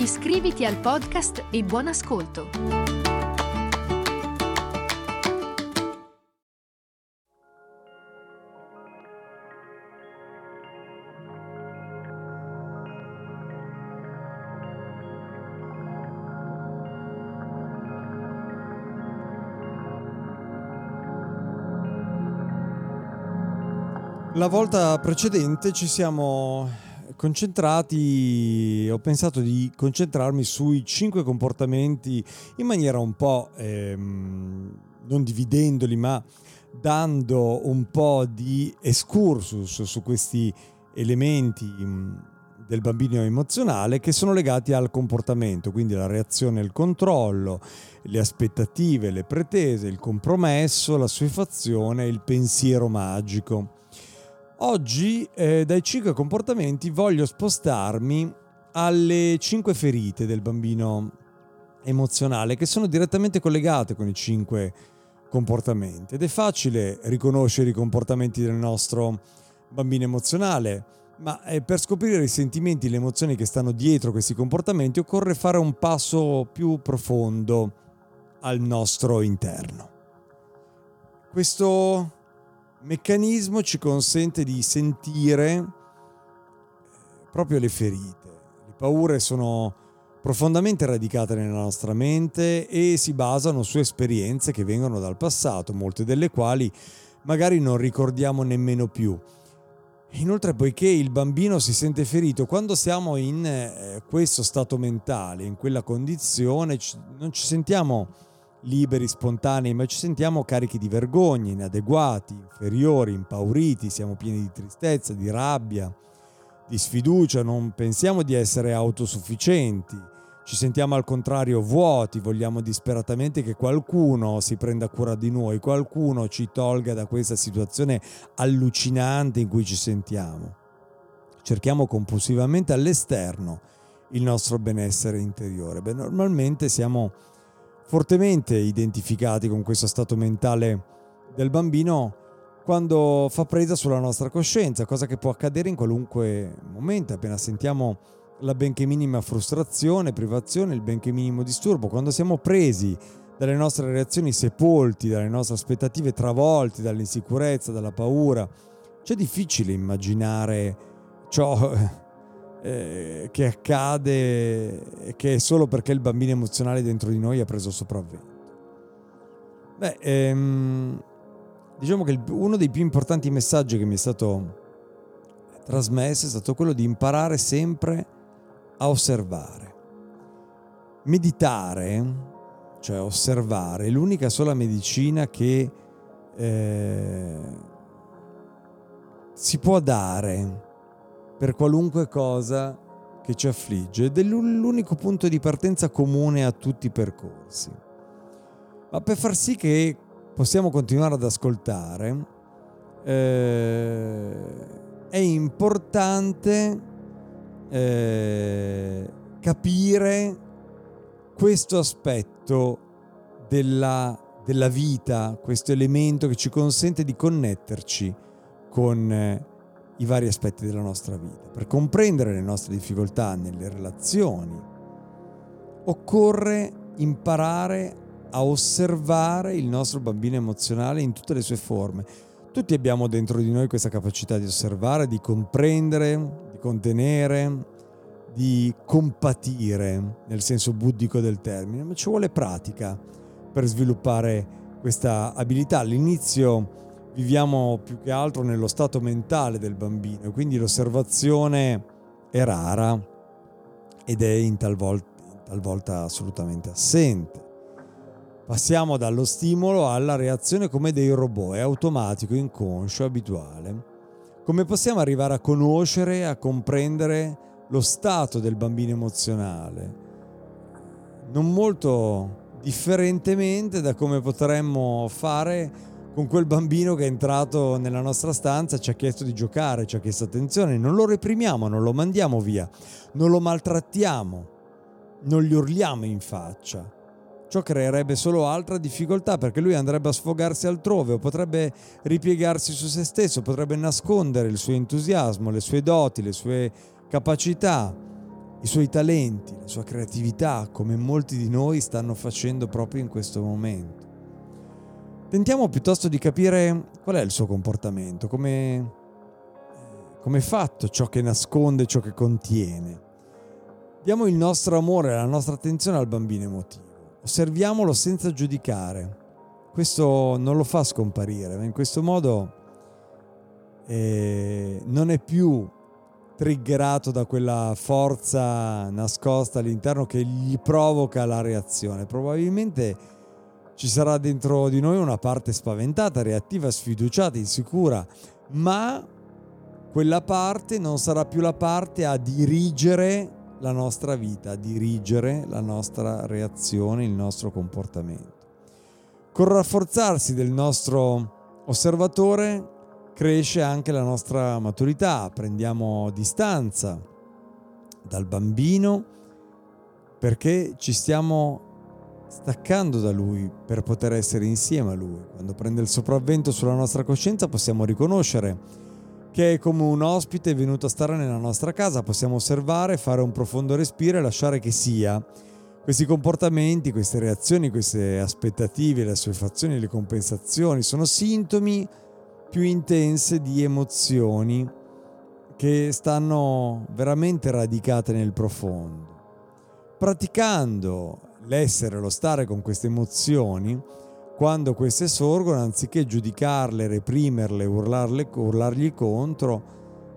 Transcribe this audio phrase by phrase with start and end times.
[0.00, 2.48] Iscriviti al podcast e buon ascolto!
[24.34, 26.86] La volta precedente ci siamo
[27.18, 32.24] concentrati, ho pensato di concentrarmi sui cinque comportamenti
[32.58, 34.72] in maniera un po' ehm,
[35.08, 36.22] non dividendoli, ma
[36.80, 40.54] dando un po' di excursus su questi
[40.94, 42.14] elementi mm,
[42.68, 47.60] del bambino emozionale che sono legati al comportamento, quindi la reazione il controllo,
[48.02, 53.77] le aspettative, le pretese, il compromesso, la suefazione e il pensiero magico.
[54.60, 58.34] Oggi eh, dai cinque comportamenti voglio spostarmi
[58.72, 61.12] alle cinque ferite del bambino
[61.84, 64.72] emozionale che sono direttamente collegate con i cinque
[65.30, 69.20] comportamenti ed è facile riconoscere i comportamenti del nostro
[69.68, 70.84] bambino emozionale,
[71.18, 75.34] ma eh, per scoprire i sentimenti e le emozioni che stanno dietro questi comportamenti occorre
[75.34, 77.72] fare un passo più profondo
[78.40, 79.88] al nostro interno.
[81.30, 82.17] Questo
[82.82, 85.64] meccanismo ci consente di sentire eh,
[87.32, 88.28] proprio le ferite.
[88.66, 89.74] Le paure sono
[90.20, 96.04] profondamente radicate nella nostra mente e si basano su esperienze che vengono dal passato, molte
[96.04, 96.70] delle quali
[97.22, 99.18] magari non ricordiamo nemmeno più.
[100.12, 105.56] Inoltre, poiché il bambino si sente ferito, quando siamo in eh, questo stato mentale, in
[105.56, 106.78] quella condizione,
[107.18, 108.08] non ci sentiamo
[108.62, 115.12] liberi, spontanei, ma ci sentiamo carichi di vergogna, inadeguati, inferiori, impauriti, siamo pieni di tristezza,
[115.12, 115.92] di rabbia,
[116.66, 119.96] di sfiducia, non pensiamo di essere autosufficienti,
[120.44, 126.26] ci sentiamo al contrario vuoti, vogliamo disperatamente che qualcuno si prenda cura di noi, qualcuno
[126.28, 128.00] ci tolga da questa situazione
[128.36, 130.54] allucinante in cui ci sentiamo.
[131.42, 133.60] Cerchiamo compulsivamente all'esterno
[134.12, 135.82] il nostro benessere interiore.
[135.82, 137.12] Beh, normalmente siamo
[137.88, 140.84] fortemente identificati con questo stato mentale
[141.34, 142.14] del bambino
[142.62, 147.98] quando fa presa sulla nostra coscienza, cosa che può accadere in qualunque momento, appena sentiamo
[148.40, 152.94] la benché minima frustrazione, privazione, il benché minimo disturbo, quando siamo presi
[153.38, 158.46] dalle nostre reazioni sepolti, dalle nostre aspettative travolti, dall'insicurezza, dalla paura,
[159.02, 160.76] c'è difficile immaginare
[161.30, 161.72] ciò
[162.62, 167.70] eh, che accade che è solo perché il bambino emozionale dentro di noi ha preso
[167.70, 168.36] sopravvento.
[169.78, 171.02] Beh, ehm,
[171.78, 174.56] diciamo che uno dei più importanti messaggi che mi è stato
[175.64, 178.06] trasmesso è stato quello di imparare sempre
[178.78, 179.74] a osservare.
[181.04, 182.04] Meditare,
[182.80, 185.70] cioè osservare, è l'unica sola medicina che
[186.34, 187.38] eh,
[189.32, 190.66] si può dare
[191.38, 192.76] per qualunque cosa
[193.22, 197.70] che ci affligge ed è l'unico punto di partenza comune a tutti i percorsi.
[198.90, 199.96] Ma per far sì che
[200.34, 202.26] possiamo continuare ad ascoltare,
[203.04, 204.32] eh,
[205.10, 206.80] è importante
[207.68, 209.10] eh,
[209.40, 210.36] capire
[211.34, 212.78] questo aspetto
[213.48, 218.14] della, della, vita, questo elemento che ci consente di connetterci
[218.70, 219.46] con eh,
[219.98, 221.48] i vari aspetti della nostra vita.
[221.52, 224.60] Per comprendere le nostre difficoltà nelle relazioni,
[225.84, 227.94] occorre imparare
[228.30, 232.04] a osservare il nostro bambino emozionale in tutte le sue forme.
[232.52, 236.16] Tutti abbiamo dentro di noi questa capacità di osservare, di comprendere,
[236.52, 237.66] di contenere,
[238.34, 242.98] di compatire nel senso buddhico del termine, ma ci vuole pratica
[243.52, 244.46] per sviluppare
[244.80, 245.80] questa abilità.
[245.80, 246.87] All'inizio
[247.18, 251.84] viviamo più che altro nello stato mentale del bambino, quindi l'osservazione
[252.30, 252.96] è rara
[254.04, 257.46] ed è in talvolta, in talvolta assolutamente assente.
[258.46, 263.84] Passiamo dallo stimolo alla reazione come dei robot, è automatico, inconscio, abituale.
[264.44, 267.36] Come possiamo arrivare a conoscere, a comprendere
[267.68, 270.06] lo stato del bambino emozionale?
[271.30, 275.70] non molto differentemente da come potremmo fare
[276.14, 279.96] con quel bambino che è entrato nella nostra stanza, ci ha chiesto di giocare, ci
[279.96, 282.68] ha chiesto attenzione, non lo reprimiamo, non lo mandiamo via,
[283.12, 284.48] non lo maltrattiamo,
[285.22, 286.96] non gli urliamo in faccia.
[287.48, 291.72] Ciò creerebbe solo altra difficoltà perché lui andrebbe a sfogarsi altrove o potrebbe
[292.02, 296.70] ripiegarsi su se stesso, potrebbe nascondere il suo entusiasmo, le sue doti, le sue
[297.08, 297.94] capacità,
[298.60, 303.40] i suoi talenti, la sua creatività, come molti di noi stanno facendo proprio in questo
[303.40, 303.97] momento.
[305.28, 308.92] Tentiamo piuttosto di capire qual è il suo comportamento, come,
[310.24, 313.02] è fatto ciò che nasconde, ciò che contiene.
[314.02, 317.18] Diamo il nostro amore, la nostra attenzione al bambino emotivo.
[317.22, 319.16] Osserviamolo senza giudicare.
[319.70, 322.54] Questo non lo fa scomparire, ma in questo modo
[323.86, 325.68] eh, non è più
[326.36, 332.06] triggerato da quella forza nascosta all'interno che gli provoca la reazione.
[332.06, 333.17] Probabilmente
[333.78, 338.04] ci sarà dentro di noi una parte spaventata, reattiva, sfiduciata, insicura,
[338.54, 339.06] ma
[339.92, 345.60] quella parte non sarà più la parte a dirigere la nostra vita, a dirigere la
[345.60, 348.32] nostra reazione, il nostro comportamento.
[349.32, 357.00] Col rafforzarsi del nostro osservatore cresce anche la nostra maturità, prendiamo distanza
[358.02, 359.04] dal bambino
[360.18, 361.67] perché ci stiamo
[362.28, 365.20] staccando da lui per poter essere insieme a lui.
[365.32, 368.86] Quando prende il sopravvento sulla nostra coscienza possiamo riconoscere
[369.30, 373.30] che è come un ospite venuto a stare nella nostra casa, possiamo osservare, fare un
[373.32, 375.24] profondo respiro e lasciare che sia.
[375.82, 381.86] Questi comportamenti, queste reazioni, queste aspettative, le assuefazioni, le compensazioni sono sintomi
[382.50, 384.68] più intense di emozioni
[385.56, 389.16] che stanno veramente radicate nel profondo.
[389.98, 393.80] Praticando l'essere, lo stare con queste emozioni,
[394.36, 399.76] quando queste sorgono, anziché giudicarle, reprimerle, urlarle, urlargli contro,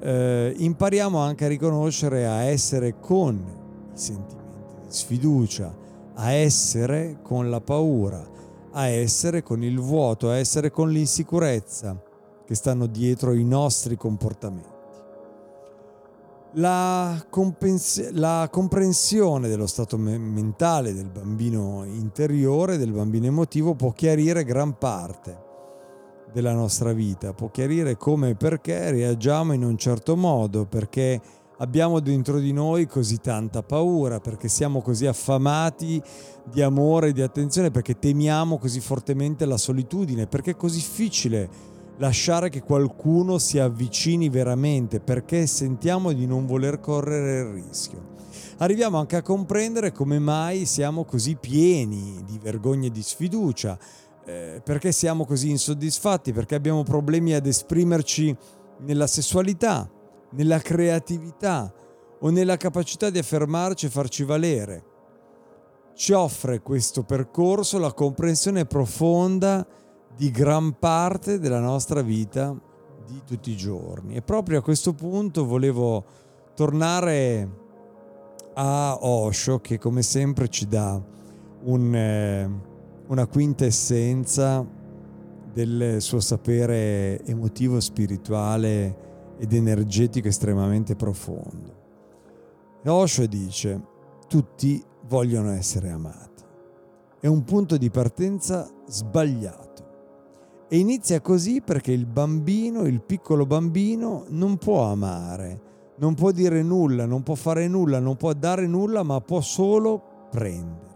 [0.00, 5.74] eh, impariamo anche a riconoscere, a essere con i sentimenti di sfiducia,
[6.14, 8.22] a essere con la paura,
[8.72, 11.98] a essere con il vuoto, a essere con l'insicurezza
[12.44, 14.71] che stanno dietro i nostri comportamenti.
[16.56, 23.92] La, compens- la, comprensione dello stato me- mentale del bambino interiore, del bambino emotivo, può
[23.92, 25.50] chiarire gran parte
[26.30, 31.20] della nostra vita, può chiarire come e perché reagiamo in un certo modo, perché
[31.58, 36.02] abbiamo dentro di noi così tanta paura, perché siamo così affamati
[36.44, 41.48] di amore e di attenzione, perché temiamo così fortemente la solitudine, perché è così difficile
[42.02, 48.10] lasciare che qualcuno si avvicini veramente perché sentiamo di non voler correre il rischio.
[48.58, 53.78] Arriviamo anche a comprendere come mai siamo così pieni di vergogna e di sfiducia,
[54.24, 58.36] eh, perché siamo così insoddisfatti, perché abbiamo problemi ad esprimerci
[58.80, 59.88] nella sessualità,
[60.30, 61.72] nella creatività
[62.18, 64.84] o nella capacità di affermarci e farci valere.
[65.94, 69.64] Ci offre questo percorso la comprensione profonda
[70.16, 72.54] di gran parte della nostra vita
[73.06, 74.14] di tutti i giorni.
[74.14, 76.04] E proprio a questo punto volevo
[76.54, 77.60] tornare
[78.54, 81.00] a Osho che come sempre ci dà
[81.64, 82.50] un, eh,
[83.06, 84.66] una quintessenza
[85.52, 91.80] del suo sapere emotivo, spirituale ed energetico estremamente profondo.
[92.84, 93.80] Osho dice,
[94.28, 96.42] tutti vogliono essere amati.
[97.20, 99.61] È un punto di partenza sbagliato
[100.72, 105.60] e inizia così perché il bambino, il piccolo bambino, non può amare,
[105.96, 110.02] non può dire nulla, non può fare nulla, non può dare nulla, ma può solo
[110.30, 110.94] prendere.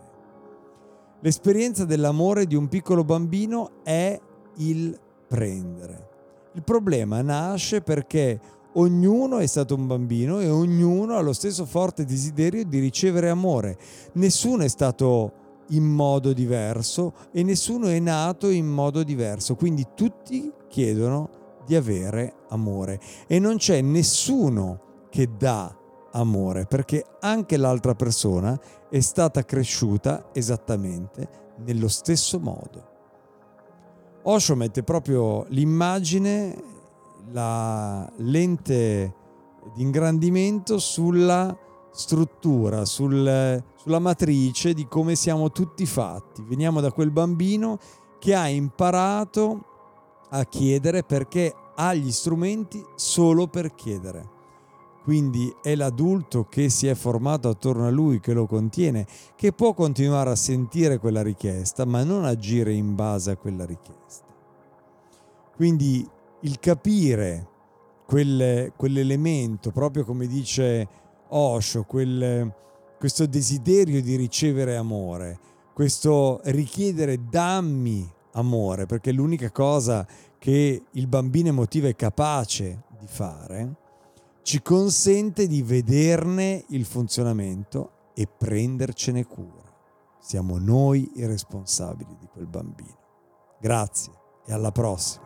[1.21, 4.19] L'esperienza dell'amore di un piccolo bambino è
[4.57, 6.09] il prendere.
[6.55, 8.41] Il problema nasce perché
[8.77, 13.77] ognuno è stato un bambino e ognuno ha lo stesso forte desiderio di ricevere amore.
[14.15, 20.53] Nessuno è stato in modo diverso e nessuno è nato in modo diverso, quindi tutti
[20.69, 21.31] chiedono
[21.65, 25.75] di avere amore e non c'è nessuno che dà
[26.13, 28.59] amore perché anche l'altra persona
[28.89, 31.29] è stata cresciuta esattamente
[31.65, 32.95] nello stesso modo.
[34.23, 36.55] Osho mette proprio l'immagine,
[37.31, 39.15] la lente
[39.75, 41.57] di ingrandimento sulla
[41.97, 46.45] struttura, sul, sulla matrice di come siamo tutti fatti.
[46.47, 47.79] Veniamo da quel bambino
[48.19, 49.65] che ha imparato
[50.31, 54.35] a chiedere perché ha gli strumenti solo per chiedere.
[55.07, 59.73] quindi è l'adulto che si è formato attorno a lui, che lo contiene, che può
[59.73, 64.27] continuare a sentire quella richiesta, ma non agire in base a quella richiesta.
[65.55, 66.05] Quindi
[66.41, 67.49] il capire
[68.05, 70.89] quel, quell'elemento, proprio come dice
[71.29, 72.53] Osho, quel,
[72.99, 75.39] questo desiderio di ricevere amore,
[75.73, 80.07] questo richiedere dammi amore, perché è l'unica cosa
[80.39, 83.75] che il bambino emotivo è capace di fare,
[84.43, 89.65] ci consente di vederne il funzionamento e prendercene cura.
[90.21, 92.97] Siamo noi i responsabili di quel bambino.
[93.61, 94.13] Grazie
[94.47, 95.26] e alla prossima.